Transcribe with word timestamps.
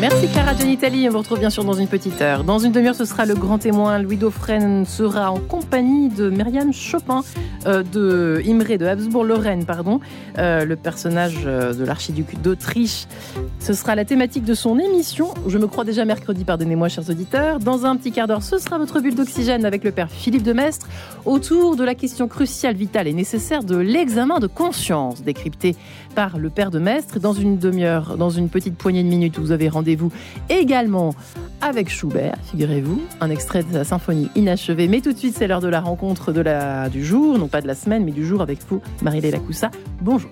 Merci 0.00 0.28
Clara 0.28 0.54
Gianitali, 0.54 1.08
on 1.08 1.10
vous 1.10 1.18
retrouve 1.18 1.40
bien 1.40 1.50
sûr 1.50 1.64
dans 1.64 1.72
une 1.72 1.88
petite 1.88 2.22
heure. 2.22 2.44
Dans 2.44 2.60
une 2.60 2.70
demi-heure, 2.70 2.94
ce 2.94 3.04
sera 3.04 3.26
le 3.26 3.34
grand 3.34 3.58
témoin. 3.58 3.98
Louis 3.98 4.16
Dauphren 4.16 4.86
sera 4.86 5.32
en 5.32 5.40
compagnie 5.40 6.08
de 6.08 6.30
Myriam 6.30 6.72
Chopin, 6.72 7.24
euh, 7.66 7.82
de 7.82 8.40
Imré 8.46 8.78
de 8.78 8.86
Habsbourg-Lorraine, 8.86 9.64
pardon, 9.64 9.98
euh, 10.38 10.64
le 10.64 10.76
personnage 10.76 11.40
euh, 11.46 11.74
de 11.74 11.84
l'archiduc 11.84 12.40
d'Autriche. 12.40 13.06
Ce 13.58 13.72
sera 13.72 13.96
la 13.96 14.04
thématique 14.04 14.44
de 14.44 14.54
son 14.54 14.78
émission. 14.78 15.34
Je 15.48 15.58
me 15.58 15.66
crois 15.66 15.82
déjà 15.82 16.04
mercredi, 16.04 16.44
pardonnez-moi, 16.44 16.88
chers 16.88 17.10
auditeurs. 17.10 17.58
Dans 17.58 17.84
un 17.84 17.96
petit 17.96 18.12
quart 18.12 18.28
d'heure, 18.28 18.44
ce 18.44 18.58
sera 18.58 18.78
votre 18.78 19.00
bulle 19.00 19.16
d'oxygène 19.16 19.64
avec 19.64 19.82
le 19.82 19.90
père 19.90 20.12
Philippe 20.12 20.44
de 20.44 20.52
Mestre 20.52 20.86
autour 21.26 21.74
de 21.74 21.82
la 21.82 21.96
question 21.96 22.28
cruciale, 22.28 22.76
vitale 22.76 23.08
et 23.08 23.12
nécessaire 23.12 23.64
de 23.64 23.76
l'examen 23.76 24.38
de 24.38 24.46
conscience, 24.46 25.24
décrypté 25.24 25.74
par 26.14 26.38
le 26.38 26.50
père 26.50 26.70
de 26.70 26.78
Mestre. 26.78 27.18
Dans 27.18 27.32
une 27.32 27.58
demi-heure, 27.58 28.16
dans 28.16 28.30
une 28.30 28.48
petite 28.48 28.76
poignée 28.76 29.02
de 29.02 29.08
minutes, 29.08 29.40
vous 29.40 29.50
avez 29.50 29.68
rendez 29.68 29.87
vous 29.96 30.12
également 30.48 31.14
avec 31.60 31.88
Schubert, 31.88 32.36
figurez-vous, 32.50 33.02
un 33.20 33.30
extrait 33.30 33.62
de 33.62 33.72
sa 33.72 33.84
symphonie 33.84 34.28
inachevée. 34.36 34.88
Mais 34.88 35.00
tout 35.00 35.12
de 35.12 35.18
suite, 35.18 35.34
c'est 35.36 35.46
l'heure 35.46 35.60
de 35.60 35.68
la 35.68 35.80
rencontre 35.80 36.32
de 36.32 36.40
la, 36.40 36.88
du 36.88 37.04
jour, 37.04 37.38
non 37.38 37.48
pas 37.48 37.60
de 37.60 37.66
la 37.66 37.74
semaine, 37.74 38.04
mais 38.04 38.12
du 38.12 38.24
jour 38.24 38.42
avec 38.42 38.58
vous, 38.68 38.80
Marie-Léla 39.02 39.38
Lacoussa. 39.38 39.70
Bonjour. 40.00 40.30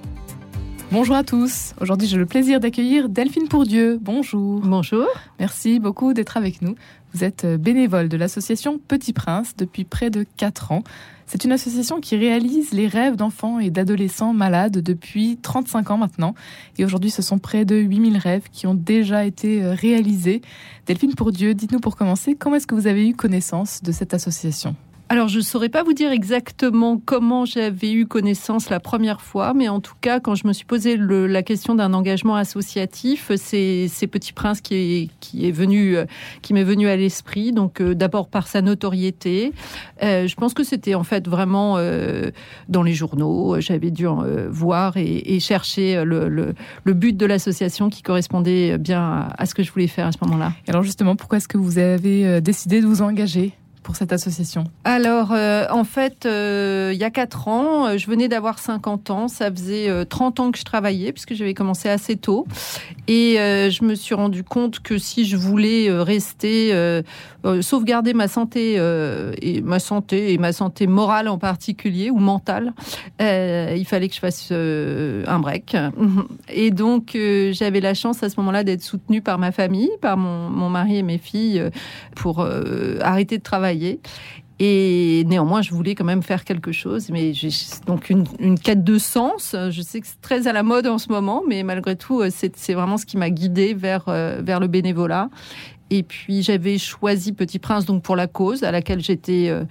Bonjour 0.92 1.16
à 1.16 1.24
tous. 1.24 1.74
Aujourd'hui, 1.80 2.06
j'ai 2.06 2.16
le 2.16 2.26
plaisir 2.26 2.60
d'accueillir 2.60 3.08
Delphine 3.08 3.48
Pourdieu. 3.48 3.98
Bonjour. 4.00 4.60
Bonjour. 4.60 5.06
Merci 5.40 5.80
beaucoup 5.80 6.12
d'être 6.12 6.36
avec 6.36 6.62
nous. 6.62 6.76
Vous 7.12 7.24
êtes 7.24 7.44
bénévole 7.44 8.08
de 8.08 8.16
l'association 8.16 8.78
Petit 8.78 9.12
Prince 9.12 9.56
depuis 9.56 9.82
près 9.82 10.10
de 10.10 10.24
4 10.36 10.70
ans. 10.70 10.84
C'est 11.26 11.44
une 11.44 11.50
association 11.50 12.00
qui 12.00 12.16
réalise 12.16 12.70
les 12.72 12.86
rêves 12.86 13.16
d'enfants 13.16 13.58
et 13.58 13.70
d'adolescents 13.70 14.32
malades 14.32 14.78
depuis 14.78 15.38
35 15.42 15.90
ans 15.90 15.98
maintenant. 15.98 16.36
Et 16.78 16.84
aujourd'hui, 16.84 17.10
ce 17.10 17.20
sont 17.20 17.38
près 17.38 17.64
de 17.64 17.74
8000 17.74 18.16
rêves 18.16 18.44
qui 18.52 18.68
ont 18.68 18.74
déjà 18.74 19.24
été 19.24 19.64
euh, 19.64 19.72
réalisés. 19.74 20.40
Delphine 20.86 21.16
Pourdieu, 21.16 21.54
dites-nous 21.54 21.80
pour 21.80 21.96
commencer, 21.96 22.36
comment 22.36 22.56
est-ce 22.56 22.68
que 22.68 22.76
vous 22.76 22.86
avez 22.86 23.08
eu 23.08 23.14
connaissance 23.14 23.82
de 23.82 23.90
cette 23.90 24.14
association? 24.14 24.76
Alors, 25.08 25.28
je 25.28 25.38
ne 25.38 25.42
saurais 25.42 25.68
pas 25.68 25.84
vous 25.84 25.92
dire 25.92 26.10
exactement 26.10 27.00
comment 27.04 27.44
j'avais 27.44 27.92
eu 27.92 28.06
connaissance 28.06 28.70
la 28.70 28.80
première 28.80 29.20
fois, 29.20 29.54
mais 29.54 29.68
en 29.68 29.78
tout 29.78 29.94
cas, 30.00 30.18
quand 30.18 30.34
je 30.34 30.48
me 30.48 30.52
suis 30.52 30.64
posé 30.64 30.96
la 30.96 31.44
question 31.44 31.76
d'un 31.76 31.94
engagement 31.94 32.34
associatif, 32.34 33.30
c'est 33.36 34.08
Petit 34.10 34.32
Prince 34.32 34.60
qui 34.60 35.10
venu, 35.52 35.96
euh, 35.96 36.06
m'est 36.50 36.64
venu 36.64 36.88
à 36.88 36.96
l'esprit. 36.96 37.52
Donc, 37.52 37.80
euh, 37.80 37.94
d'abord 37.94 38.28
par 38.28 38.48
sa 38.48 38.62
notoriété. 38.62 39.52
Euh, 40.02 40.26
je 40.26 40.34
pense 40.34 40.54
que 40.54 40.64
c'était 40.64 40.96
en 40.96 41.04
fait 41.04 41.28
vraiment 41.28 41.78
dans 42.68 42.82
les 42.82 42.94
journaux. 42.94 43.60
J'avais 43.60 43.92
dû 43.92 44.06
voir 44.48 44.96
et, 44.96 45.38
chercher 45.38 46.02
le, 46.04 46.54
but 46.84 47.16
de 47.16 47.26
l'association 47.26 47.90
qui 47.90 48.02
correspondait 48.02 48.76
bien 48.76 49.28
à 49.38 49.46
ce 49.46 49.54
que 49.54 49.62
je 49.62 49.70
voulais 49.70 49.86
faire 49.86 50.08
à 50.08 50.12
ce 50.12 50.18
moment-là. 50.22 50.52
Alors 50.66 50.82
justement, 50.82 51.14
pourquoi 51.14 51.38
est-ce 51.38 51.48
que 51.48 51.58
vous 51.58 51.78
avez 51.78 52.40
décidé 52.40 52.80
de 52.80 52.86
vous 52.86 53.02
engager? 53.02 53.54
Pour 53.86 53.94
cette 53.94 54.12
association 54.12 54.64
Alors, 54.82 55.30
euh, 55.30 55.64
en 55.70 55.84
fait, 55.84 56.26
euh, 56.26 56.90
il 56.92 56.98
y 56.98 57.04
a 57.04 57.10
4 57.10 57.46
ans, 57.46 57.86
euh, 57.86 57.98
je 57.98 58.08
venais 58.08 58.26
d'avoir 58.26 58.58
50 58.58 59.10
ans. 59.10 59.28
Ça 59.28 59.48
faisait 59.48 60.04
30 60.04 60.40
ans 60.40 60.50
que 60.50 60.58
je 60.58 60.64
travaillais, 60.64 61.12
puisque 61.12 61.34
j'avais 61.34 61.54
commencé 61.54 61.88
assez 61.88 62.16
tôt. 62.16 62.48
Et 63.06 63.36
je 63.36 63.84
me 63.84 63.94
suis 63.94 64.16
rendu 64.16 64.42
compte 64.42 64.80
que 64.80 64.98
si 64.98 65.24
je 65.24 65.36
voulais 65.36 65.88
rester, 65.90 66.74
sauvegarder 67.60 68.12
ma 68.12 68.26
santé, 68.26 68.74
et 69.40 69.62
ma 69.62 69.78
santé, 69.78 70.32
et 70.32 70.38
ma 70.38 70.52
santé 70.52 70.88
morale 70.88 71.28
en 71.28 71.38
particulier, 71.38 72.10
ou 72.10 72.18
mentale, 72.18 72.72
il 73.20 73.84
fallait 73.86 74.08
que 74.08 74.14
je 74.14 74.20
fasse 74.20 74.50
un 74.50 75.38
break. 75.38 75.76
Et 76.48 76.72
donc, 76.72 77.16
j'avais 77.52 77.80
la 77.80 77.94
chance 77.94 78.24
à 78.24 78.30
ce 78.30 78.40
moment-là 78.40 78.64
d'être 78.64 78.82
soutenue 78.82 79.22
par 79.22 79.38
ma 79.38 79.52
famille, 79.52 79.90
par 80.00 80.16
mon, 80.16 80.50
mon 80.50 80.68
mari 80.68 80.96
et 80.96 81.02
mes 81.02 81.18
filles, 81.18 81.62
pour 82.16 82.44
arrêter 83.00 83.38
de 83.38 83.42
travailler 83.42 83.75
et 84.58 85.24
néanmoins, 85.26 85.60
je 85.60 85.70
voulais 85.72 85.94
quand 85.94 86.04
même 86.04 86.22
faire 86.22 86.44
quelque 86.44 86.72
chose. 86.72 87.10
Mais 87.10 87.34
j'ai 87.34 87.50
donc 87.86 88.08
une, 88.08 88.24
une, 88.38 88.58
quête 88.58 88.82
de 88.82 88.96
sens. 88.96 89.54
Je 89.70 89.82
sais 89.82 90.00
que 90.00 90.06
c'est 90.06 90.20
très 90.22 90.46
à 90.46 90.52
la 90.52 90.62
mode 90.62 90.86
en 90.86 90.98
ce 90.98 91.10
moment, 91.10 91.42
mais 91.46 91.62
malgré 91.62 91.96
tout, 91.96 92.22
c'est 92.30 92.74
vraiment 92.74 92.96
ce 92.96 93.04
qui 93.04 93.18
m'a 93.18 93.28
guidée 93.28 93.74
vers, 93.74 94.04
euh, 94.08 94.40
vers 94.42 94.60
le 94.60 94.66
bénévolat. 94.66 95.28
Et 95.90 96.02
puis 96.02 96.42
j'avais 96.42 96.78
choisi 96.78 97.32
Petit 97.32 97.58
Prince 97.58 97.84
donc 97.84 98.02
pour 98.02 98.16
la 98.16 98.26
cause 98.26 98.64
à 98.64 98.72
laquelle 98.72 99.00
j'étais 99.00 99.48
euh, 99.48 99.64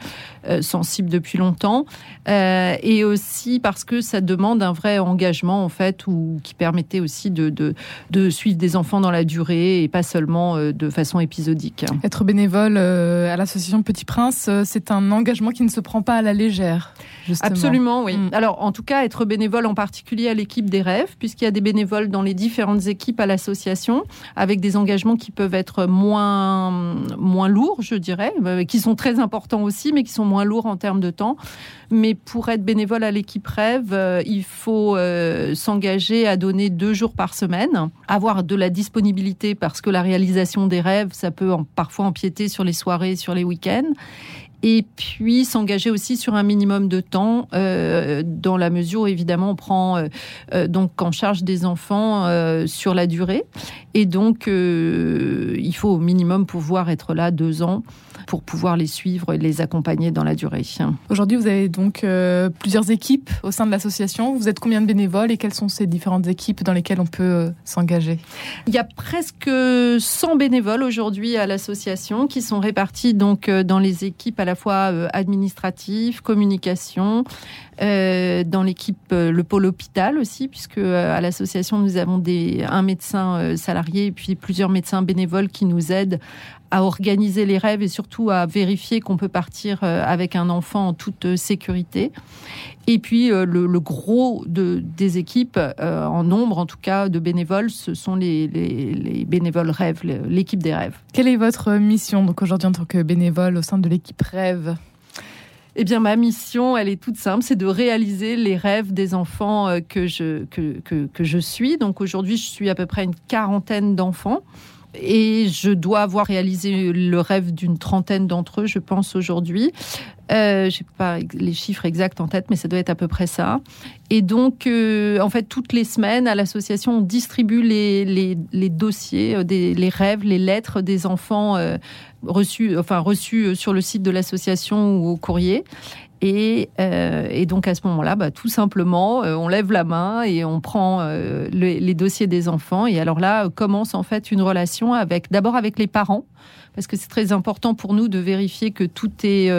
euh, 0.47 0.61
sensible 0.61 1.09
depuis 1.09 1.37
longtemps, 1.37 1.85
euh, 2.29 2.75
et 2.81 3.03
aussi 3.03 3.59
parce 3.59 3.83
que 3.83 3.99
ça 3.99 4.21
demande 4.21 4.63
un 4.63 4.71
vrai 4.71 4.97
engagement 4.99 5.63
en 5.65 5.69
fait, 5.69 6.07
ou 6.07 6.39
qui 6.43 6.53
permettait 6.53 7.01
aussi 7.01 7.31
de, 7.31 7.49
de, 7.49 7.73
de 8.11 8.29
suivre 8.29 8.57
des 8.57 8.75
enfants 8.75 9.01
dans 9.01 9.11
la 9.11 9.25
durée 9.25 9.83
et 9.83 9.87
pas 9.89 10.03
seulement 10.03 10.57
de 10.57 10.89
façon 10.89 11.19
épisodique. 11.19 11.85
Être 12.03 12.23
bénévole 12.23 12.77
à 12.77 13.35
l'association 13.35 13.83
Petit 13.83 14.05
Prince, 14.05 14.49
c'est 14.63 14.91
un 14.91 15.11
engagement 15.11 15.51
qui 15.51 15.63
ne 15.63 15.69
se 15.69 15.81
prend 15.81 16.01
pas 16.01 16.15
à 16.15 16.21
la 16.21 16.33
légère. 16.33 16.93
Justement. 17.25 17.51
Absolument, 17.51 18.03
oui. 18.03 18.15
Mm. 18.15 18.29
Alors 18.31 18.61
en 18.61 18.71
tout 18.71 18.83
cas, 18.83 19.03
être 19.03 19.25
bénévole 19.25 19.65
en 19.65 19.73
particulier 19.73 20.29
à 20.29 20.33
l'équipe 20.33 20.69
des 20.69 20.81
rêves, 20.81 21.15
puisqu'il 21.19 21.45
y 21.45 21.47
a 21.47 21.51
des 21.51 21.61
bénévoles 21.61 22.09
dans 22.09 22.21
les 22.21 22.33
différentes 22.33 22.87
équipes 22.87 23.19
à 23.19 23.25
l'association, 23.25 24.03
avec 24.35 24.61
des 24.61 24.77
engagements 24.77 25.17
qui 25.17 25.31
peuvent 25.31 25.55
être 25.55 25.87
moins 25.87 26.04
moins, 26.05 26.71
moins 27.17 27.47
lourds, 27.47 27.81
je 27.81 27.95
dirais, 27.95 28.33
euh, 28.45 28.63
qui 28.63 28.79
sont 28.79 28.95
très 28.95 29.19
importants 29.19 29.63
aussi, 29.63 29.91
mais 29.91 30.03
qui 30.03 30.11
sont 30.11 30.25
moins 30.25 30.43
lourds 30.43 30.65
en 30.67 30.77
termes 30.77 30.99
de 30.99 31.09
temps. 31.09 31.35
Mais 31.91 32.15
pour 32.15 32.49
être 32.49 32.63
bénévole 32.63 33.03
à 33.03 33.11
l'équipe 33.11 33.45
Rêve, 33.45 33.93
euh, 33.93 34.21
il 34.25 34.43
faut 34.43 34.95
euh, 34.95 35.55
s'engager 35.55 36.27
à 36.27 36.37
donner 36.37 36.69
deux 36.69 36.93
jours 36.93 37.13
par 37.13 37.33
semaine, 37.33 37.89
avoir 38.07 38.43
de 38.43 38.55
la 38.55 38.69
disponibilité 38.69 39.55
parce 39.55 39.81
que 39.81 39.89
la 39.89 40.01
réalisation 40.01 40.67
des 40.67 40.81
rêves, 40.81 41.09
ça 41.11 41.31
peut 41.31 41.51
parfois 41.75 42.05
empiéter 42.05 42.47
sur 42.47 42.63
les 42.63 42.73
soirées, 42.73 43.15
sur 43.15 43.33
les 43.33 43.43
week-ends 43.43 43.93
et 44.67 44.83
puis 44.95 45.45
s'engager 45.45 45.91
aussi 45.91 46.17
sur 46.17 46.33
un 46.33 46.41
minimum 46.41 46.87
de 46.87 46.99
temps 46.99 47.47
euh, 47.53 48.23
dans 48.25 48.57
la 48.57 48.71
mesure 48.71 49.01
où 49.01 49.07
évidemment 49.07 49.51
on 49.51 49.55
prend 49.55 49.97
euh, 49.97 50.07
euh, 50.55 50.67
donc 50.67 50.99
en 51.03 51.11
charge 51.11 51.43
des 51.43 51.65
enfants 51.65 52.25
sur 52.65 52.95
la 52.95 53.05
durée. 53.05 53.43
Et 53.93 54.07
donc 54.07 54.47
il 54.47 55.73
faut 55.75 55.89
au 55.89 55.99
minimum 55.99 56.47
pouvoir 56.47 56.89
être 56.89 57.13
là 57.13 57.29
deux 57.29 57.61
ans 57.61 57.83
pour 58.25 58.41
pouvoir 58.41 58.77
les 58.77 58.87
suivre 58.87 59.33
et 59.33 59.37
les 59.37 59.61
accompagner 59.61 60.11
dans 60.11 60.23
la 60.23 60.35
durée. 60.35 60.63
Aujourd'hui, 61.09 61.37
vous 61.37 61.47
avez 61.47 61.69
donc 61.69 62.03
euh, 62.03 62.49
plusieurs 62.49 62.89
équipes 62.91 63.29
au 63.43 63.51
sein 63.51 63.65
de 63.65 63.71
l'association. 63.71 64.35
Vous 64.35 64.49
êtes 64.49 64.59
combien 64.59 64.81
de 64.81 64.85
bénévoles 64.85 65.31
et 65.31 65.37
quelles 65.37 65.53
sont 65.53 65.67
ces 65.67 65.87
différentes 65.87 66.27
équipes 66.27 66.63
dans 66.63 66.73
lesquelles 66.73 66.99
on 66.99 67.05
peut 67.05 67.23
euh, 67.23 67.49
s'engager? 67.63 68.19
Il 68.67 68.73
y 68.73 68.77
a 68.77 68.83
presque 68.83 69.49
100 69.99 70.35
bénévoles 70.35 70.83
aujourd'hui 70.83 71.37
à 71.37 71.45
l'association 71.45 72.27
qui 72.27 72.41
sont 72.41 72.59
répartis 72.59 73.13
donc 73.13 73.49
euh, 73.49 73.63
dans 73.63 73.79
les 73.79 74.05
équipes 74.05 74.39
à 74.39 74.45
la 74.45 74.55
fois 74.55 74.91
administratives, 75.13 76.21
communication, 76.21 77.23
dans 77.79 78.63
l'équipe 78.63 79.11
le 79.11 79.43
pôle 79.43 79.65
hôpital 79.65 80.17
aussi 80.17 80.47
puisque 80.47 80.77
à 80.77 81.19
l'association 81.19 81.77
nous 81.77 81.97
avons 81.97 82.17
des 82.17 82.63
un 82.69 82.81
médecin 82.81 83.57
salarié 83.57 84.05
et 84.05 84.11
puis 84.13 84.35
plusieurs 84.35 84.69
médecins 84.69 85.01
bénévoles 85.01 85.49
qui 85.49 85.65
nous 85.65 85.91
aident 85.91 86.21
à 86.71 86.83
organiser 86.83 87.45
les 87.45 87.57
rêves 87.57 87.81
et 87.81 87.87
surtout 87.87 88.29
à 88.29 88.45
vérifier 88.45 88.99
qu'on 88.99 89.17
peut 89.17 89.29
partir 89.29 89.79
euh, 89.83 90.03
avec 90.05 90.35
un 90.35 90.49
enfant 90.49 90.89
en 90.89 90.93
toute 90.93 91.25
euh, 91.25 91.35
sécurité. 91.35 92.11
Et 92.87 92.99
puis 92.99 93.31
euh, 93.31 93.45
le, 93.45 93.79
gros 93.79 94.43
de, 94.47 94.81
des 94.97 95.17
équipes, 95.17 95.59
en 95.79 96.23
nombre 96.23 96.57
en 96.57 96.65
tout 96.65 96.77
cas 96.81 97.09
de 97.09 97.19
bénévoles, 97.19 97.69
ce 97.69 97.93
sont 97.93 98.15
les, 98.15 98.47
les, 98.47 99.25
bénévoles 99.25 99.69
rêves, 99.69 100.01
l'équipe 100.27 100.61
des 100.61 100.73
rêves. 100.73 100.97
Quelle 101.13 101.27
est 101.27 101.35
votre 101.35 101.71
mission 101.73 102.23
donc 102.23 102.41
aujourd'hui 102.41 102.67
en 102.67 102.71
tant 102.71 102.85
que 102.85 103.01
bénévole 103.01 103.57
au 103.57 103.61
sein 103.61 103.77
de 103.77 103.89
l'équipe 103.89 104.21
rêve? 104.21 104.75
Eh 105.77 105.83
bien, 105.83 105.99
ma 105.99 106.15
mission, 106.15 106.77
elle 106.77 106.87
est 106.87 107.01
toute 107.01 107.17
simple, 107.17 107.43
c'est 107.43 107.57
de 107.57 107.65
réaliser 107.65 108.37
les 108.37 108.55
rêves 108.55 108.93
des 108.93 109.13
enfants 109.13 109.77
que 109.89 110.07
je, 110.07 110.45
que, 110.45 110.79
que, 110.79 111.07
que 111.07 111.23
je 111.25 111.37
suis. 111.37 111.77
Donc 111.77 111.99
aujourd'hui, 111.99 112.37
je 112.37 112.47
suis 112.47 112.69
à 112.69 112.75
peu 112.75 112.85
près 112.85 113.03
une 113.03 113.15
quarantaine 113.27 113.95
d'enfants. 113.95 114.41
Et 115.01 115.47
je 115.49 115.71
dois 115.71 116.01
avoir 116.01 116.25
réalisé 116.25 116.91
le 116.93 117.19
rêve 117.19 117.53
d'une 117.53 117.77
trentaine 117.77 118.27
d'entre 118.27 118.61
eux, 118.61 118.65
je 118.65 118.79
pense, 118.79 119.15
aujourd'hui. 119.15 119.71
Euh, 120.31 120.71
j'ai 120.71 120.85
pas 120.97 121.19
les 121.33 121.53
chiffres 121.53 121.85
exacts 121.85 122.19
en 122.19 122.27
tête, 122.27 122.47
mais 122.49 122.55
ça 122.55 122.67
doit 122.67 122.79
être 122.79 122.89
à 122.89 122.95
peu 122.95 123.07
près 123.07 123.27
ça. 123.27 123.59
Et 124.09 124.21
donc, 124.21 124.65
euh, 124.65 125.19
en 125.19 125.29
fait, 125.29 125.43
toutes 125.43 125.71
les 125.71 125.83
semaines, 125.83 126.27
à 126.27 126.33
l'association, 126.33 126.97
on 126.97 127.01
distribue 127.01 127.61
les, 127.61 128.35
dossiers, 128.69 129.35
euh, 129.35 129.43
les 129.43 129.89
rêves, 129.89 130.23
les 130.23 130.39
lettres 130.39 130.81
des 130.81 131.05
enfants 131.05 131.57
reçus, 132.23 132.77
enfin 132.77 132.99
reçus 132.99 133.55
sur 133.55 133.71
le 133.71 133.81
site 133.81 134.01
de 134.01 134.09
l'association 134.09 134.97
ou 134.97 135.09
au 135.09 135.17
courrier. 135.17 135.63
Et, 136.21 136.69
euh, 136.79 137.27
et, 137.29 137.45
donc 137.45 137.67
à 137.67 137.75
ce 137.75 137.81
moment-là, 137.85 138.15
bah, 138.15 138.31
tout 138.31 138.47
simplement, 138.47 139.23
euh, 139.23 139.35
on 139.35 139.47
lève 139.47 139.71
la 139.71 139.83
main 139.83 140.23
et 140.23 140.45
on 140.45 140.61
prend 140.61 141.01
euh, 141.01 141.47
les 141.51 141.93
dossiers 141.93 142.27
des 142.27 142.47
enfants. 142.47 142.87
Et 142.87 142.99
alors 142.99 143.19
là, 143.19 143.49
commence 143.49 143.93
en 143.93 144.03
fait 144.03 144.31
une 144.31 144.41
relation 144.41 144.93
avec, 144.93 145.31
d'abord 145.31 145.55
avec 145.55 145.77
les 145.77 145.87
parents, 145.87 146.25
parce 146.73 146.87
que 146.87 146.95
c'est 146.95 147.09
très 147.09 147.31
important 147.31 147.73
pour 147.73 147.93
nous 147.93 148.07
de 148.07 148.19
vérifier 148.19 148.71
que 148.71 148.83
tout 148.83 149.11
est 149.23 149.51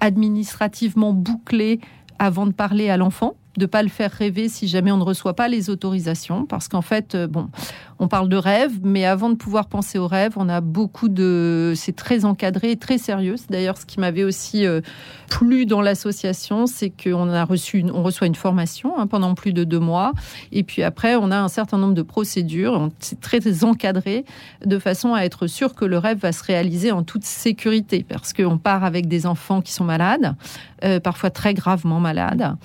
administrativement 0.00 1.12
bouclé 1.12 1.80
avant 2.18 2.46
de 2.46 2.52
parler 2.52 2.90
à 2.90 2.96
l'enfant 2.96 3.34
de 3.56 3.66
pas 3.66 3.82
le 3.82 3.88
faire 3.88 4.10
rêver 4.10 4.48
si 4.48 4.68
jamais 4.68 4.90
on 4.90 4.96
ne 4.96 5.04
reçoit 5.04 5.34
pas 5.34 5.48
les 5.48 5.70
autorisations, 5.70 6.46
parce 6.46 6.68
qu'en 6.68 6.82
fait, 6.82 7.14
euh, 7.14 7.26
bon, 7.26 7.48
on 7.98 8.08
parle 8.08 8.28
de 8.28 8.36
rêve, 8.36 8.80
mais 8.82 9.04
avant 9.04 9.30
de 9.30 9.36
pouvoir 9.36 9.66
penser 9.66 9.98
au 9.98 10.06
rêve, 10.06 10.32
on 10.36 10.48
a 10.48 10.60
beaucoup 10.60 11.08
de, 11.08 11.72
c'est 11.76 11.94
très 11.94 12.24
encadré, 12.24 12.76
très 12.76 12.98
sérieux. 12.98 13.36
C'est 13.36 13.50
d'ailleurs 13.50 13.78
ce 13.78 13.86
qui 13.86 14.00
m'avait 14.00 14.24
aussi 14.24 14.66
euh, 14.66 14.80
plu 15.28 15.66
dans 15.66 15.80
l'association, 15.80 16.66
c'est 16.66 16.90
qu'on 16.90 17.30
a 17.30 17.44
reçu, 17.44 17.84
on 17.92 18.02
reçoit 18.02 18.26
une 18.26 18.34
formation 18.34 18.98
hein, 18.98 19.06
pendant 19.06 19.34
plus 19.34 19.52
de 19.52 19.64
deux 19.64 19.78
mois, 19.78 20.12
et 20.50 20.64
puis 20.64 20.82
après, 20.82 21.14
on 21.16 21.30
a 21.30 21.38
un 21.38 21.48
certain 21.48 21.78
nombre 21.78 21.94
de 21.94 22.02
procédures. 22.02 22.88
C'est 22.98 23.20
très, 23.20 23.40
encadré 23.62 24.24
de 24.64 24.78
façon 24.78 25.14
à 25.14 25.20
être 25.22 25.46
sûr 25.46 25.74
que 25.74 25.84
le 25.84 25.98
rêve 25.98 26.18
va 26.18 26.32
se 26.32 26.42
réaliser 26.42 26.90
en 26.90 27.02
toute 27.02 27.24
sécurité, 27.24 28.04
parce 28.08 28.32
qu'on 28.32 28.58
part 28.58 28.84
avec 28.84 29.06
des 29.06 29.26
enfants 29.26 29.60
qui 29.60 29.72
sont 29.72 29.84
malades, 29.84 30.34
euh, 30.84 30.98
parfois 30.98 31.30
très 31.30 31.54
gravement 31.54 32.00
malades. 32.00 32.56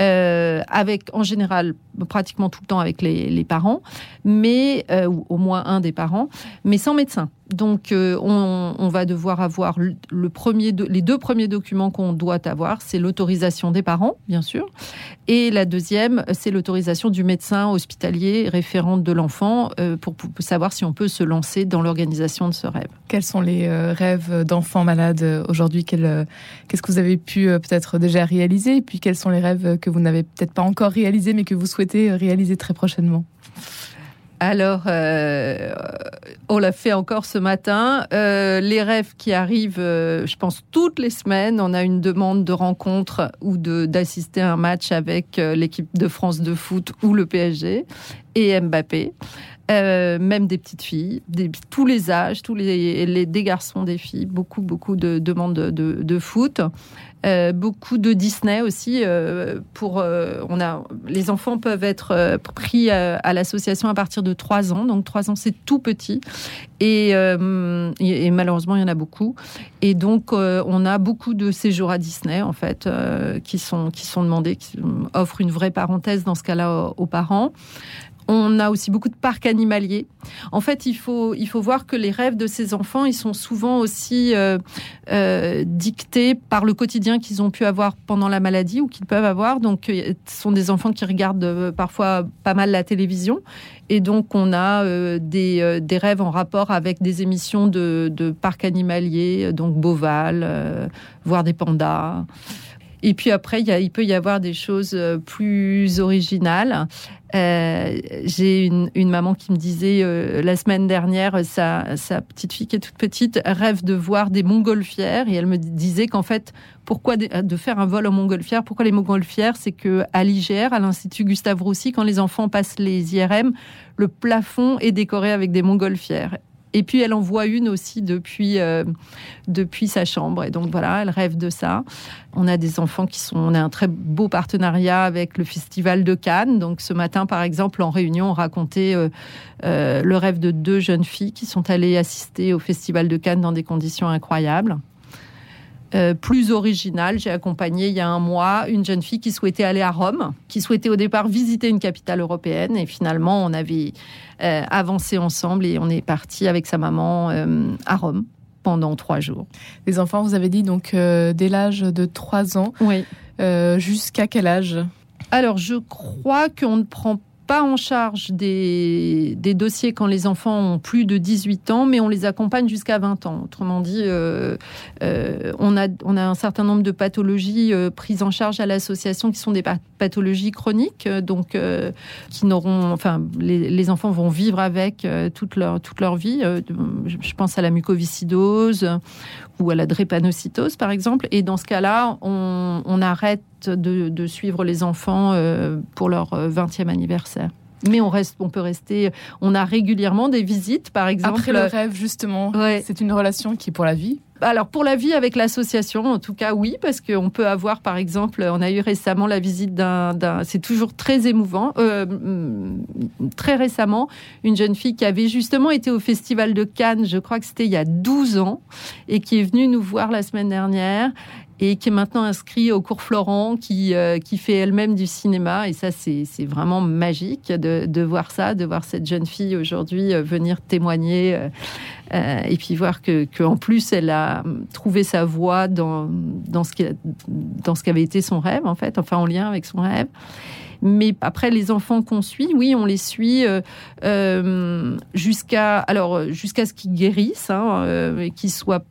Euh, 0.00 0.62
avec 0.68 1.10
en 1.12 1.22
général 1.22 1.74
pratiquement 2.08 2.48
tout 2.48 2.60
le 2.62 2.66
temps 2.66 2.78
avec 2.78 3.02
les, 3.02 3.44
parents, 3.44 3.82
mais 4.24 4.86
euh, 4.90 5.06
ou 5.06 5.26
au 5.28 5.36
moins 5.36 5.62
un 5.66 5.80
des 5.80 5.92
parents, 5.92 6.30
mais 6.64 6.78
sans 6.78 6.94
médecin. 6.94 7.28
Donc, 7.52 7.90
euh, 7.90 8.16
on, 8.20 8.88
va 8.88 9.04
devoir 9.04 9.40
avoir 9.40 9.76
le 9.78 10.28
premier, 10.28 10.72
les 10.72 11.02
deux 11.02 11.18
premiers 11.18 11.48
documents 11.48 11.90
qu'on 11.90 12.12
doit 12.12 12.46
avoir, 12.46 12.80
c'est 12.82 12.98
l'autorisation 12.98 13.70
des 13.70 13.82
parents, 13.82 14.16
bien 14.28 14.42
sûr, 14.42 14.68
et 15.26 15.50
la 15.50 15.64
deuxième, 15.64 16.24
c'est 16.32 16.50
l'autorisation 16.50 17.10
du 17.10 17.24
médecin 17.24 17.68
hospitalier 17.68 18.48
référent 18.48 18.96
de 18.96 19.12
l'enfant 19.12 19.70
euh, 19.78 19.96
pour, 19.96 20.14
savoir 20.38 20.72
si 20.72 20.84
on 20.84 20.92
peut 20.92 21.08
se 21.08 21.24
lancer 21.24 21.64
dans 21.64 21.82
l'organisation 21.82 22.48
de 22.48 22.54
ce 22.54 22.66
rêve. 22.66 22.88
Quels 23.08 23.22
sont 23.22 23.40
les 23.40 23.66
euh, 23.66 23.92
rêves 23.92 24.44
d'enfants 24.44 24.84
malades 24.84 25.44
aujourd'hui? 25.48 25.84
Qu'est-ce 25.84 26.82
que 26.82 26.92
vous 26.92 26.98
avez 26.98 27.16
pu 27.16 27.46
peut-être 27.46 27.98
déjà 27.98 28.24
réaliser? 28.24 28.76
Et 28.76 28.82
puis, 28.82 29.00
quels 29.00 29.16
sont 29.16 29.30
les 29.30 29.40
rêves 29.40 29.78
que 29.78 29.90
vous 29.90 30.00
n'avez 30.00 30.22
peut-être 30.22 30.52
pas 30.52 30.62
encore 30.62 30.92
réalisés, 30.92 31.32
mais 31.32 31.44
que 31.44 31.54
vous 31.54 31.66
souhaitez 31.66 32.12
réaliser 32.12 32.56
très 32.56 32.74
prochainement? 32.74 33.24
Alors, 34.40 34.84
euh, 34.86 35.70
on 36.50 36.58
l'a 36.58 36.72
fait 36.72 36.92
encore 36.92 37.24
ce 37.24 37.38
matin. 37.38 38.06
Euh, 38.12 38.60
les 38.60 38.82
rêves 38.82 39.14
qui 39.16 39.32
arrivent, 39.32 39.78
euh, 39.78 40.26
je 40.26 40.36
pense, 40.36 40.62
toutes 40.70 40.98
les 40.98 41.08
semaines, 41.08 41.60
on 41.60 41.72
a 41.72 41.82
une 41.82 42.00
demande 42.00 42.44
de 42.44 42.52
rencontre 42.52 43.32
ou 43.40 43.56
d'assister 43.56 44.40
à 44.40 44.52
un 44.52 44.56
match 44.56 44.92
avec 44.92 45.36
l'équipe 45.36 45.88
de 45.94 46.08
France 46.08 46.40
de 46.40 46.54
foot 46.54 46.92
ou 47.02 47.14
le 47.14 47.24
PSG 47.24 47.86
et 48.34 48.60
Mbappé. 48.60 49.12
Même 49.70 50.46
des 50.46 50.58
petites 50.58 50.82
filles, 50.82 51.22
tous 51.70 51.86
les 51.86 52.10
âges, 52.10 52.42
tous 52.42 52.54
les, 52.54 53.26
des 53.26 53.44
garçons, 53.44 53.84
des 53.84 53.98
filles, 53.98 54.26
beaucoup, 54.26 54.62
beaucoup 54.62 54.96
de 54.96 55.18
demandes 55.18 55.54
de 55.54 56.18
foot. 56.18 56.60
Euh, 57.26 57.52
beaucoup 57.52 57.98
de 57.98 58.14
Disney 58.14 58.62
aussi. 58.62 59.02
Euh, 59.04 59.60
pour, 59.74 59.98
euh, 59.98 60.40
on 60.48 60.58
a, 60.60 60.82
les 61.06 61.28
enfants 61.28 61.58
peuvent 61.58 61.84
être 61.84 62.38
pris 62.54 62.90
à 62.90 63.32
l'association 63.32 63.88
à 63.88 63.94
partir 63.94 64.22
de 64.22 64.32
3 64.32 64.72
ans. 64.72 64.84
Donc 64.84 65.04
3 65.04 65.30
ans, 65.30 65.36
c'est 65.36 65.54
tout 65.64 65.78
petit. 65.78 66.20
Et, 66.80 67.10
et, 67.10 68.30
malheureusement, 68.30 68.76
il 68.76 68.80
y 68.80 68.84
en 68.84 68.88
a 68.88 68.94
beaucoup. 68.94 69.34
Et 69.82 69.94
donc, 69.94 70.32
on 70.32 70.86
a 70.86 70.98
beaucoup 70.98 71.34
de 71.34 71.50
séjours 71.50 71.90
à 71.90 71.98
Disney, 71.98 72.40
en 72.40 72.52
fait, 72.52 72.88
qui, 73.44 73.58
sont, 73.58 73.90
qui 73.90 74.06
sont 74.06 74.22
demandés, 74.22 74.56
qui 74.56 74.78
offrent 75.12 75.40
une 75.40 75.50
vraie 75.50 75.70
parenthèse 75.70 76.24
dans 76.24 76.34
ce 76.34 76.42
cas-là 76.42 76.92
aux 76.96 77.06
parents. 77.06 77.52
On 78.32 78.60
a 78.60 78.70
aussi 78.70 78.92
beaucoup 78.92 79.08
de 79.08 79.16
parcs 79.16 79.44
animaliers. 79.44 80.06
En 80.52 80.60
fait, 80.60 80.86
il 80.86 80.94
faut, 80.94 81.34
il 81.34 81.46
faut 81.46 81.60
voir 81.60 81.84
que 81.84 81.96
les 81.96 82.12
rêves 82.12 82.36
de 82.36 82.46
ces 82.46 82.74
enfants, 82.74 83.04
ils 83.04 83.12
sont 83.12 83.32
souvent 83.32 83.80
aussi 83.80 84.36
euh, 84.36 84.56
euh, 85.10 85.64
dictés 85.66 86.36
par 86.36 86.64
le 86.64 86.72
quotidien 86.72 87.18
qu'ils 87.18 87.42
ont 87.42 87.50
pu 87.50 87.64
avoir 87.64 87.96
pendant 87.96 88.28
la 88.28 88.38
maladie 88.38 88.80
ou 88.80 88.86
qu'ils 88.86 89.06
peuvent 89.06 89.24
avoir. 89.24 89.58
Donc, 89.58 89.88
euh, 89.88 90.14
ce 90.26 90.42
sont 90.42 90.52
des 90.52 90.70
enfants 90.70 90.92
qui 90.92 91.04
regardent 91.04 91.72
parfois 91.76 92.24
pas 92.44 92.54
mal 92.54 92.70
la 92.70 92.84
télévision. 92.84 93.40
Et 93.88 93.98
donc, 93.98 94.32
on 94.36 94.52
a 94.52 94.84
des, 95.18 95.80
des, 95.80 95.98
rêves 95.98 96.22
en 96.22 96.30
rapport 96.30 96.70
avec 96.70 97.02
des 97.02 97.22
émissions 97.22 97.66
de, 97.66 98.08
de 98.12 98.30
parcs 98.30 98.64
animaliers, 98.64 99.52
donc 99.52 99.74
Beauval, 99.74 100.88
voir 101.24 101.42
des 101.42 101.52
pandas. 101.52 102.24
Et 103.02 103.14
puis 103.14 103.30
après, 103.30 103.62
il, 103.62 103.90
peut 103.90 104.04
y 104.04 104.12
avoir 104.12 104.40
des 104.40 104.54
choses 104.54 104.92
euh, 104.94 105.18
plus 105.18 106.00
originales. 106.00 106.86
Euh, 107.34 107.98
j'ai 108.24 108.66
une, 108.66 109.10
maman 109.10 109.34
qui 109.34 109.52
me 109.52 109.56
disait 109.56 110.00
euh, 110.02 110.42
la 110.42 110.56
semaine 110.56 110.86
dernière, 110.86 111.44
sa, 111.44 111.84
petite 112.28 112.52
fille 112.52 112.66
qui 112.66 112.76
est 112.76 112.80
toute 112.80 112.98
petite 112.98 113.40
rêve 113.44 113.84
de 113.84 113.94
voir 113.94 114.30
des 114.30 114.42
montgolfières 114.42 115.28
et 115.28 115.34
elle 115.34 115.46
me 115.46 115.56
disait 115.56 116.08
qu'en 116.08 116.22
fait, 116.22 116.52
pourquoi 116.84 117.16
de, 117.16 117.56
faire 117.56 117.78
un 117.78 117.86
vol 117.86 118.06
aux 118.06 118.12
montgolfières? 118.12 118.64
Pourquoi 118.64 118.84
les 118.84 118.92
montgolfières? 118.92 119.56
C'est 119.56 119.72
que 119.72 120.02
à 120.12 120.24
l'IGR, 120.24 120.72
à 120.72 120.80
l'Institut 120.80 121.24
Gustave 121.24 121.62
Roussy, 121.62 121.92
quand 121.92 122.02
les 122.02 122.18
enfants 122.18 122.48
passent 122.48 122.78
les 122.78 123.14
IRM, 123.14 123.52
le 123.96 124.08
plafond 124.08 124.78
est 124.80 124.92
décoré 124.92 125.30
avec 125.30 125.52
des 125.52 125.62
montgolfières. 125.62 126.36
Et 126.72 126.82
puis 126.82 127.02
elle 127.02 127.12
en 127.12 127.20
voit 127.20 127.46
une 127.46 127.68
aussi 127.68 128.02
depuis, 128.02 128.58
euh, 128.58 128.84
depuis 129.48 129.88
sa 129.88 130.04
chambre. 130.04 130.44
Et 130.44 130.50
donc 130.50 130.70
voilà, 130.70 131.02
elle 131.02 131.10
rêve 131.10 131.36
de 131.36 131.50
ça. 131.50 131.84
On 132.34 132.46
a 132.46 132.56
des 132.56 132.78
enfants 132.78 133.06
qui 133.06 133.18
sont. 133.18 133.36
On 133.36 133.54
a 133.54 133.60
un 133.60 133.68
très 133.68 133.88
beau 133.88 134.28
partenariat 134.28 135.04
avec 135.04 135.36
le 135.36 135.44
Festival 135.44 136.04
de 136.04 136.14
Cannes. 136.14 136.58
Donc 136.58 136.80
ce 136.80 136.92
matin, 136.92 137.26
par 137.26 137.42
exemple, 137.42 137.82
en 137.82 137.90
réunion, 137.90 138.30
on 138.30 138.32
racontait 138.34 138.94
euh, 138.94 139.08
euh, 139.64 140.02
le 140.02 140.16
rêve 140.16 140.38
de 140.38 140.50
deux 140.50 140.80
jeunes 140.80 141.04
filles 141.04 141.32
qui 141.32 141.46
sont 141.46 141.70
allées 141.70 141.96
assister 141.96 142.54
au 142.54 142.58
Festival 142.58 143.08
de 143.08 143.16
Cannes 143.16 143.40
dans 143.40 143.52
des 143.52 143.64
conditions 143.64 144.08
incroyables. 144.08 144.78
Euh, 145.94 146.14
plus 146.14 146.52
original. 146.52 147.18
J'ai 147.18 147.30
accompagné 147.30 147.88
il 147.88 147.94
y 147.94 148.00
a 148.00 148.08
un 148.08 148.20
mois 148.20 148.68
une 148.68 148.84
jeune 148.84 149.02
fille 149.02 149.18
qui 149.18 149.32
souhaitait 149.32 149.64
aller 149.64 149.82
à 149.82 149.90
Rome, 149.90 150.32
qui 150.46 150.60
souhaitait 150.60 150.88
au 150.88 150.94
départ 150.94 151.26
visiter 151.26 151.68
une 151.68 151.80
capitale 151.80 152.20
européenne. 152.20 152.76
Et 152.76 152.86
finalement, 152.86 153.44
on 153.44 153.52
avait 153.52 153.92
euh, 154.40 154.62
avancé 154.70 155.18
ensemble 155.18 155.66
et 155.66 155.78
on 155.80 155.88
est 155.88 156.00
parti 156.00 156.46
avec 156.46 156.68
sa 156.68 156.78
maman 156.78 157.30
euh, 157.30 157.72
à 157.86 157.96
Rome 157.96 158.24
pendant 158.62 158.94
trois 158.94 159.18
jours. 159.18 159.46
Les 159.88 159.98
enfants, 159.98 160.22
vous 160.22 160.34
avez 160.34 160.48
dit 160.48 160.62
donc 160.62 160.92
dès 160.92 161.48
l'âge 161.48 161.80
de 161.80 162.04
trois 162.04 162.56
ans. 162.56 162.72
Oui. 162.80 163.04
Jusqu'à 163.78 164.26
quel 164.26 164.46
âge? 164.46 164.78
Alors, 165.30 165.56
je 165.56 165.76
crois 165.76 166.48
qu'on 166.50 166.76
ne 166.76 166.82
prend 166.82 167.20
pas 167.50 167.64
en 167.64 167.76
charge 167.76 168.30
des, 168.30 169.34
dossiers 169.56 169.92
quand 169.92 170.06
les 170.06 170.28
enfants 170.28 170.74
ont 170.74 170.78
plus 170.78 171.04
de 171.04 171.18
18 171.18 171.72
ans, 171.72 171.84
mais 171.84 171.98
on 171.98 172.08
les 172.08 172.24
accompagne 172.24 172.68
jusqu'à 172.68 173.00
20 173.00 173.26
ans. 173.26 173.40
Autrement 173.42 173.80
dit, 173.80 174.02
euh, 174.04 174.56
euh, 175.02 175.52
on, 175.58 175.76
a, 175.76 175.88
un 176.22 176.34
certain 176.36 176.62
nombre 176.62 176.84
de 176.84 176.92
pathologies 176.92 177.74
euh, 177.74 177.90
prises 177.90 178.22
en 178.22 178.30
charge 178.30 178.60
à 178.60 178.66
l'association 178.66 179.32
qui 179.32 179.40
sont 179.40 179.50
des 179.50 179.64
pathologies 179.98 180.52
chroniques, 180.52 181.08
donc 181.08 181.58
qui 182.28 182.46
n'auront, 182.46 182.92
enfin, 182.92 183.20
les, 183.40 183.90
enfants 183.90 184.12
vont 184.12 184.28
vivre 184.28 184.60
avec 184.60 185.04
toute 185.34 185.56
leur 185.56 185.80
toute 185.80 186.00
leur 186.00 186.14
vie. 186.14 186.42
je 187.06 187.34
pense 187.34 187.58
à 187.58 187.62
la 187.62 187.70
mucoviscidose 187.70 188.88
ou 189.60 189.70
à 189.70 189.74
la 189.74 189.86
drépanocytose, 189.86 190.76
par 190.76 190.90
exemple. 190.90 191.28
Et 191.30 191.42
dans 191.42 191.56
ce 191.56 191.64
cas-là, 191.64 192.18
on, 192.22 193.02
arrête 193.02 193.59
de, 193.68 194.26
suivre 194.26 194.64
les 194.64 194.82
enfants 194.82 195.32
euh, 195.32 195.80
pour 195.94 196.08
leur 196.08 196.30
20e 196.30 196.86
euh, 196.86 196.90
anniversaire. 196.90 197.50
Mais 197.88 198.00
on 198.00 198.10
reste, 198.10 198.36
on 198.40 198.50
peut 198.50 198.60
rester. 198.60 199.10
On 199.40 199.54
a 199.54 199.64
régulièrement 199.64 200.28
des 200.28 200.42
visites, 200.42 200.90
par 200.90 201.08
exemple. 201.08 201.40
Après 201.40 201.52
le 201.52 201.60
rêve, 201.60 201.94
justement. 201.94 202.52
C'est 202.82 203.00
une 203.00 203.12
relation 203.12 203.56
qui 203.56 203.70
est 203.70 203.72
pour 203.72 203.86
la 203.86 203.94
vie? 203.94 204.20
Alors 204.42 204.68
pour 204.68 204.84
la 204.84 204.96
vie 204.96 205.12
avec 205.12 205.36
l'association, 205.36 206.06
en 206.06 206.18
tout 206.18 206.32
cas 206.32 206.54
oui, 206.54 206.76
parce 206.80 207.00
qu'on 207.00 207.28
peut 207.28 207.46
avoir 207.46 207.80
par 207.80 207.96
exemple, 207.96 208.42
on 208.50 208.62
a 208.62 208.70
eu 208.70 208.80
récemment 208.80 209.26
la 209.26 209.38
visite 209.38 209.74
d'un, 209.74 210.16
c'est 210.44 210.60
toujours 210.60 210.94
très 210.94 211.26
émouvant, 211.26 211.74
euh, 211.76 212.06
mm, 212.06 213.30
très 213.36 213.56
récemment, 213.56 214.08
une 214.42 214.56
jeune 214.56 214.74
fille 214.74 214.96
qui 214.96 215.04
avait 215.04 215.28
justement 215.28 215.70
été 215.70 215.90
au 215.90 216.00
Festival 216.00 216.54
de 216.54 216.64
Cannes, 216.64 217.04
je 217.04 217.18
crois 217.18 217.38
que 217.38 217.44
c'était 217.44 217.66
il 217.66 217.70
y 217.70 217.76
a 217.76 217.84
12 217.84 218.38
ans, 218.38 218.62
et 219.08 219.20
qui 219.20 219.40
est 219.40 219.42
venue 219.42 219.68
nous 219.68 219.82
voir 219.82 220.10
la 220.10 220.22
semaine 220.22 220.48
dernière 220.48 221.12
et 221.60 221.76
qui 221.76 221.90
est 221.90 221.92
maintenant 221.92 222.22
inscrite 222.22 222.72
au 222.72 222.80
cours 222.80 223.02
Florent, 223.02 223.56
qui, 223.56 223.94
euh, 223.94 224.18
qui 224.18 224.38
fait 224.38 224.54
elle-même 224.54 224.94
du 224.94 225.06
cinéma. 225.06 225.68
Et 225.68 225.74
ça, 225.74 225.90
c'est 225.90 226.24
vraiment 226.46 226.80
magique 226.80 227.52
de, 227.52 227.84
de, 227.86 228.02
voir 228.02 228.30
ça, 228.30 228.54
de 228.54 228.64
voir 228.64 228.84
cette 228.84 229.06
jeune 229.06 229.26
fille 229.26 229.56
aujourd'hui 229.56 230.14
euh, 230.14 230.22
venir 230.22 230.60
témoigner 230.62 231.38
euh, 232.14 232.40
et 232.48 232.56
puis 232.56 232.74
voir 232.74 233.02
que, 233.02 233.24
que, 233.24 233.44
en 233.44 233.56
plus 233.56 233.92
elle 233.92 234.10
a 234.10 234.42
trouvé 234.72 235.04
sa 235.04 235.24
voie 235.24 235.68
dans, 235.68 236.08
dans 236.10 236.64
ce 236.64 236.72
qui 236.72 236.84
dans 237.28 237.74
ce 237.74 237.84
qu'avait 237.84 238.02
été 238.02 238.22
son 238.22 238.40
rêve 238.40 238.66
en 238.66 238.74
fait, 238.74 238.98
enfin 238.98 239.18
en 239.18 239.26
lien 239.26 239.46
avec 239.46 239.66
son 239.66 239.80
rêve. 239.80 240.06
Mais 240.82 241.14
après, 241.20 241.50
les 241.50 241.70
enfants 241.70 242.00
qu'on 242.00 242.22
suit, 242.22 242.48
oui, 242.54 242.74
on 242.74 242.86
les 242.86 242.96
suit 242.96 243.44
jusqu'à 245.12 245.78
alors 245.80 246.22
ce 246.22 246.72
qu'ils 246.72 246.94
guérissent, 246.94 247.50
hein, 247.50 248.16
qu'ils 248.34 248.50
soient, 248.50 248.82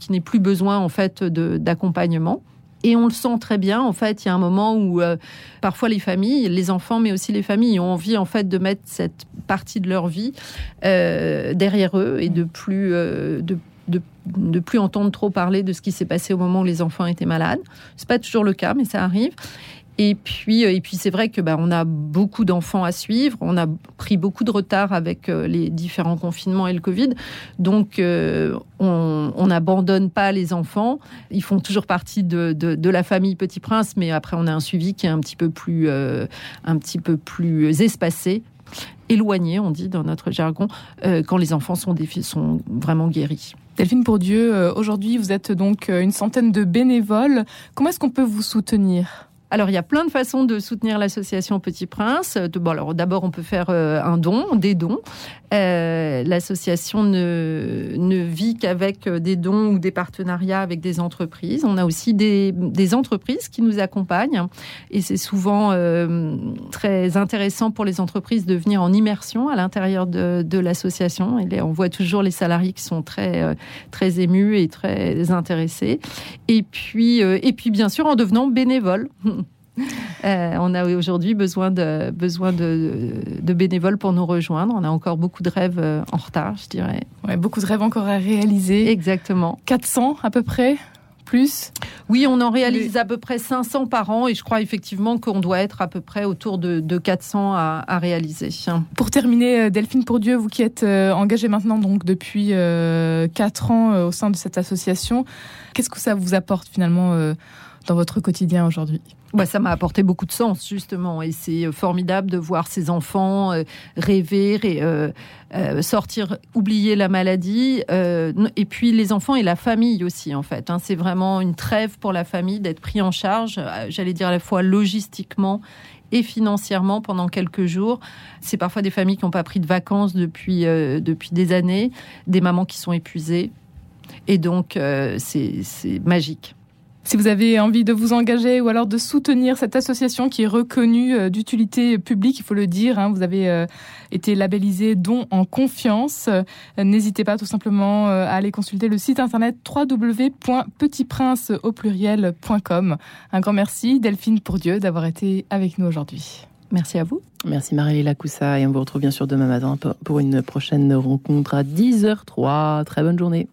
qu'ils 0.00 0.12
n'aient 0.12 0.20
plus 0.20 0.40
besoin 0.40 0.78
en 0.78 0.88
fait 0.88 1.22
d'accompagnement. 1.22 2.42
Et 2.82 2.96
on 2.96 3.04
le 3.04 3.12
sent 3.12 3.38
très 3.40 3.58
bien. 3.58 3.80
En 3.80 3.92
fait, 3.92 4.24
il 4.24 4.28
y 4.28 4.30
a 4.30 4.34
un 4.34 4.38
moment 4.38 4.74
où 4.74 5.00
euh, 5.00 5.16
parfois 5.60 5.88
les 5.88 5.98
familles, 5.98 6.48
les 6.48 6.70
enfants, 6.70 6.98
mais 6.98 7.12
aussi 7.12 7.30
les 7.32 7.42
familles, 7.42 7.78
ont 7.78 7.92
envie 7.92 8.16
en 8.16 8.24
fait 8.24 8.48
de 8.48 8.58
mettre 8.58 8.82
cette 8.84 9.26
partie 9.46 9.80
de 9.80 9.88
leur 9.88 10.08
vie 10.08 10.32
euh, 10.84 11.52
derrière 11.52 11.98
eux 11.98 12.18
et 12.20 12.30
de 12.30 12.44
plus 12.44 12.94
euh, 12.94 13.42
de, 13.42 13.58
de, 13.88 14.00
de, 14.26 14.60
plus 14.60 14.78
entendre 14.78 15.10
trop 15.10 15.28
parler 15.28 15.62
de 15.62 15.72
ce 15.74 15.82
qui 15.82 15.92
s'est 15.92 16.06
passé 16.06 16.32
au 16.32 16.38
moment 16.38 16.62
où 16.62 16.64
les 16.64 16.80
enfants 16.80 17.04
étaient 17.04 17.26
malades. 17.26 17.60
C'est 17.96 18.08
pas 18.08 18.18
toujours 18.18 18.44
le 18.44 18.54
cas, 18.54 18.72
mais 18.72 18.86
ça 18.86 19.04
arrive. 19.04 19.34
Et 20.02 20.14
puis, 20.14 20.62
et 20.62 20.80
puis 20.80 20.96
c'est 20.96 21.10
vrai 21.10 21.28
que 21.28 21.42
bah, 21.42 21.56
on 21.58 21.70
a 21.70 21.84
beaucoup 21.84 22.46
d'enfants 22.46 22.84
à 22.84 22.90
suivre. 22.90 23.36
On 23.42 23.58
a 23.58 23.66
pris 23.98 24.16
beaucoup 24.16 24.44
de 24.44 24.50
retard 24.50 24.94
avec 24.94 25.26
les 25.28 25.68
différents 25.68 26.16
confinements 26.16 26.66
et 26.66 26.72
le 26.72 26.80
Covid. 26.80 27.10
Donc, 27.58 28.00
on 28.00 29.46
n'abandonne 29.46 30.08
pas 30.08 30.32
les 30.32 30.54
enfants. 30.54 31.00
Ils 31.30 31.42
font 31.42 31.60
toujours 31.60 31.84
partie 31.84 32.22
de, 32.22 32.88
la 32.90 33.02
famille 33.02 33.36
Petit 33.36 33.60
Prince, 33.60 33.94
mais 33.98 34.10
après, 34.10 34.38
on 34.40 34.46
a 34.46 34.52
un 34.54 34.60
suivi 34.60 34.94
qui 34.94 35.04
est 35.04 35.10
un 35.10 35.20
petit 35.20 35.36
peu 35.36 35.50
plus, 35.50 35.90
un 35.90 36.78
petit 36.78 36.98
peu 36.98 37.18
plus 37.18 37.82
espacé 37.82 38.42
éloigné, 39.10 39.58
on 39.58 39.72
dit 39.72 39.88
dans 39.88 40.04
notre 40.04 40.30
jargon, 40.30 40.68
quand 41.26 41.36
les 41.36 41.52
enfants 41.52 41.74
sont, 41.74 41.94
vraiment 42.68 43.08
guéris. 43.08 43.54
Delphine 43.80 44.02
Bourdieu, 44.02 44.54
euh, 44.54 44.74
aujourd'hui 44.74 45.16
vous 45.16 45.32
êtes 45.32 45.52
donc 45.52 45.88
euh, 45.88 46.02
une 46.02 46.12
centaine 46.12 46.52
de 46.52 46.64
bénévoles. 46.64 47.46
Comment 47.74 47.88
est-ce 47.88 47.98
qu'on 47.98 48.10
peut 48.10 48.22
vous 48.22 48.42
soutenir? 48.42 49.29
Alors, 49.52 49.68
il 49.68 49.72
y 49.72 49.78
a 49.78 49.82
plein 49.82 50.04
de 50.04 50.10
façons 50.10 50.44
de 50.44 50.60
soutenir 50.60 50.98
l'association 50.98 51.58
Petit 51.58 51.86
Prince. 51.86 52.38
Bon, 52.54 52.70
alors 52.70 52.94
d'abord, 52.94 53.24
on 53.24 53.32
peut 53.32 53.42
faire 53.42 53.66
euh, 53.68 54.00
un 54.00 54.16
don, 54.16 54.54
des 54.54 54.76
dons. 54.76 55.00
Euh, 55.52 56.22
l'association 56.24 57.02
ne, 57.02 57.94
ne 57.96 58.22
vit 58.22 58.56
qu'avec 58.56 59.08
euh, 59.08 59.18
des 59.18 59.34
dons 59.34 59.74
ou 59.74 59.78
des 59.80 59.90
partenariats 59.90 60.60
avec 60.60 60.80
des 60.80 61.00
entreprises. 61.00 61.64
On 61.64 61.76
a 61.78 61.84
aussi 61.84 62.14
des, 62.14 62.52
des 62.52 62.94
entreprises 62.94 63.48
qui 63.48 63.60
nous 63.60 63.80
accompagnent 63.80 64.46
et 64.92 65.00
c'est 65.00 65.16
souvent 65.16 65.70
très 66.70 67.16
intéressant 67.16 67.70
pour 67.70 67.84
les 67.84 68.00
entreprises 68.00 68.46
de 68.46 68.54
venir 68.54 68.82
en 68.82 68.92
immersion 68.92 69.48
à 69.48 69.56
l'intérieur 69.56 70.06
de, 70.06 70.42
de 70.46 70.58
l'association. 70.58 71.38
On 71.62 71.72
voit 71.72 71.88
toujours 71.88 72.22
les 72.22 72.30
salariés 72.30 72.72
qui 72.72 72.82
sont 72.82 73.02
très, 73.02 73.56
très 73.90 74.20
émus 74.20 74.58
et 74.58 74.68
très 74.68 75.30
intéressés. 75.30 76.00
Et 76.48 76.62
puis, 76.62 77.18
et 77.20 77.52
puis, 77.52 77.70
bien 77.70 77.88
sûr, 77.88 78.06
en 78.06 78.14
devenant 78.14 78.46
bénévole. 78.46 79.08
Euh, 80.24 80.56
on 80.60 80.74
a 80.74 80.84
aujourd'hui 80.84 81.34
besoin, 81.34 81.70
de, 81.70 82.10
besoin 82.10 82.52
de, 82.52 83.12
bénévoles 83.42 83.98
pour 83.98 84.12
nous 84.12 84.26
rejoindre. 84.26 84.74
On 84.76 84.84
a 84.84 84.88
encore 84.88 85.16
beaucoup 85.16 85.42
de 85.42 85.50
rêves 85.50 85.78
euh, 85.78 86.02
en 86.12 86.16
retard, 86.16 86.56
je 86.56 86.68
dirais. 86.68 87.02
Ouais, 87.26 87.36
beaucoup 87.36 87.60
de 87.60 87.66
rêves 87.66 87.82
encore 87.82 88.06
à 88.06 88.18
réaliser. 88.18 88.90
Exactement. 88.90 89.58
400 89.66 90.16
à 90.22 90.30
peu 90.30 90.42
près 90.42 90.76
plus? 91.24 91.70
Oui, 92.08 92.26
on 92.28 92.40
en 92.40 92.50
réalise 92.50 92.96
à 92.96 93.04
peu 93.04 93.16
près 93.16 93.38
500 93.38 93.86
par 93.86 94.10
an 94.10 94.26
et 94.26 94.34
je 94.34 94.42
crois 94.42 94.60
effectivement 94.62 95.16
qu'on 95.16 95.38
doit 95.38 95.60
être 95.60 95.80
à 95.80 95.86
peu 95.86 96.00
près 96.00 96.24
autour 96.24 96.58
de, 96.58 96.98
400 96.98 97.54
à, 97.54 97.98
réaliser. 98.00 98.48
Pour 98.96 99.10
terminer, 99.10 99.60
euh, 99.60 99.70
Delphine 99.70 100.04
Pourdieu, 100.04 100.34
vous 100.34 100.48
qui 100.48 100.62
êtes 100.62 100.82
engagée 100.82 101.46
maintenant 101.46 101.78
donc 101.78 102.04
depuis 102.04 102.48
4 102.48 103.70
ans 103.70 104.06
au 104.06 104.12
sein 104.12 104.30
de 104.30 104.36
cette 104.36 104.58
association, 104.58 105.24
qu'est-ce 105.72 105.90
que 105.90 106.00
ça 106.00 106.16
vous 106.16 106.34
apporte 106.34 106.68
finalement 106.68 107.14
dans 107.86 107.94
votre 107.94 108.18
quotidien 108.18 108.66
aujourd'hui? 108.66 109.00
Bah, 109.32 109.46
ça 109.46 109.60
m'a 109.60 109.70
apporté 109.70 110.02
beaucoup 110.02 110.26
de 110.26 110.32
sens, 110.32 110.68
justement. 110.68 111.22
Et 111.22 111.32
c'est 111.32 111.66
euh, 111.66 111.72
formidable 111.72 112.30
de 112.30 112.38
voir 112.38 112.66
ces 112.66 112.90
enfants 112.90 113.52
euh, 113.52 113.62
rêver 113.96 114.58
et 114.64 114.82
euh, 114.82 115.12
sortir, 115.82 116.38
oublier 116.54 116.96
la 116.96 117.08
maladie. 117.08 117.82
et 117.88 118.64
puis 118.68 118.92
les 118.92 119.12
enfants 119.12 119.34
et 119.34 119.42
la 119.42 119.56
famille 119.56 120.04
aussi, 120.04 120.34
en 120.34 120.42
fait. 120.42 120.70
Hein. 120.70 120.78
C'est 120.82 120.94
vraiment 120.94 121.40
une 121.40 121.54
trêve 121.54 121.98
pour 121.98 122.12
la 122.12 122.24
famille 122.24 122.60
d'être 122.60 122.80
pris 122.80 123.00
en 123.00 123.10
charge, 123.10 123.60
j'allais 123.88 124.12
dire 124.12 124.28
à 124.28 124.30
la 124.30 124.38
fois 124.38 124.62
logistiquement 124.62 125.60
et 126.12 126.22
financièrement 126.22 127.00
pendant 127.00 127.28
quelques 127.28 127.66
jours. 127.66 128.00
C'est 128.40 128.56
parfois 128.56 128.82
des 128.82 128.90
familles 128.90 129.16
qui 129.16 129.24
n'ont 129.24 129.30
pas 129.30 129.44
pris 129.44 129.60
de 129.60 129.66
vacances 129.66 130.14
depuis, 130.14 130.62
depuis 130.62 131.30
des 131.32 131.52
années, 131.52 131.90
des 132.28 132.40
mamans 132.40 132.64
qui 132.64 132.78
sont 132.78 132.92
épuisées. 132.92 133.50
Et 134.28 134.38
donc, 134.38 134.78
c'est 135.18 136.00
magique. 136.04 136.54
Si 137.10 137.16
vous 137.16 137.26
avez 137.26 137.58
envie 137.58 137.82
de 137.82 137.92
vous 137.92 138.12
engager 138.12 138.60
ou 138.60 138.68
alors 138.68 138.86
de 138.86 138.96
soutenir 138.96 139.58
cette 139.58 139.74
association 139.74 140.28
qui 140.28 140.42
est 140.42 140.46
reconnue 140.46 141.16
euh, 141.16 141.28
d'utilité 141.28 141.98
publique, 141.98 142.38
il 142.38 142.44
faut 142.44 142.54
le 142.54 142.68
dire, 142.68 143.00
hein, 143.00 143.10
vous 143.12 143.22
avez 143.22 143.48
euh, 143.48 143.66
été 144.12 144.36
labellisé 144.36 144.94
don 144.94 145.26
en 145.32 145.44
confiance. 145.44 146.28
Euh, 146.28 146.44
n'hésitez 146.78 147.24
pas 147.24 147.36
tout 147.36 147.46
simplement 147.46 148.06
à 148.06 148.26
aller 148.26 148.52
consulter 148.52 148.86
le 148.86 148.96
site 148.96 149.18
internet 149.18 149.56
www.petitprince 149.68 151.50
au 151.64 151.72
pluriel.com. 151.72 152.96
Un 153.32 153.40
grand 153.40 153.54
merci 153.54 153.98
Delphine 153.98 154.38
Pourdieu 154.38 154.78
d'avoir 154.78 155.04
été 155.04 155.46
avec 155.50 155.78
nous 155.78 155.86
aujourd'hui. 155.86 156.46
Merci 156.70 157.00
à 157.00 157.02
vous. 157.02 157.22
Merci 157.44 157.74
Marie 157.74 158.04
Lacoussa 158.04 158.60
et 158.60 158.66
on 158.68 158.70
vous 158.70 158.78
retrouve 158.78 159.00
bien 159.00 159.10
sûr 159.10 159.26
demain 159.26 159.48
matin 159.48 159.76
pour 160.04 160.20
une 160.20 160.42
prochaine 160.42 160.94
rencontre 160.94 161.54
à 161.54 161.64
10h03. 161.64 162.84
Très 162.84 163.02
bonne 163.02 163.18
journée. 163.18 163.48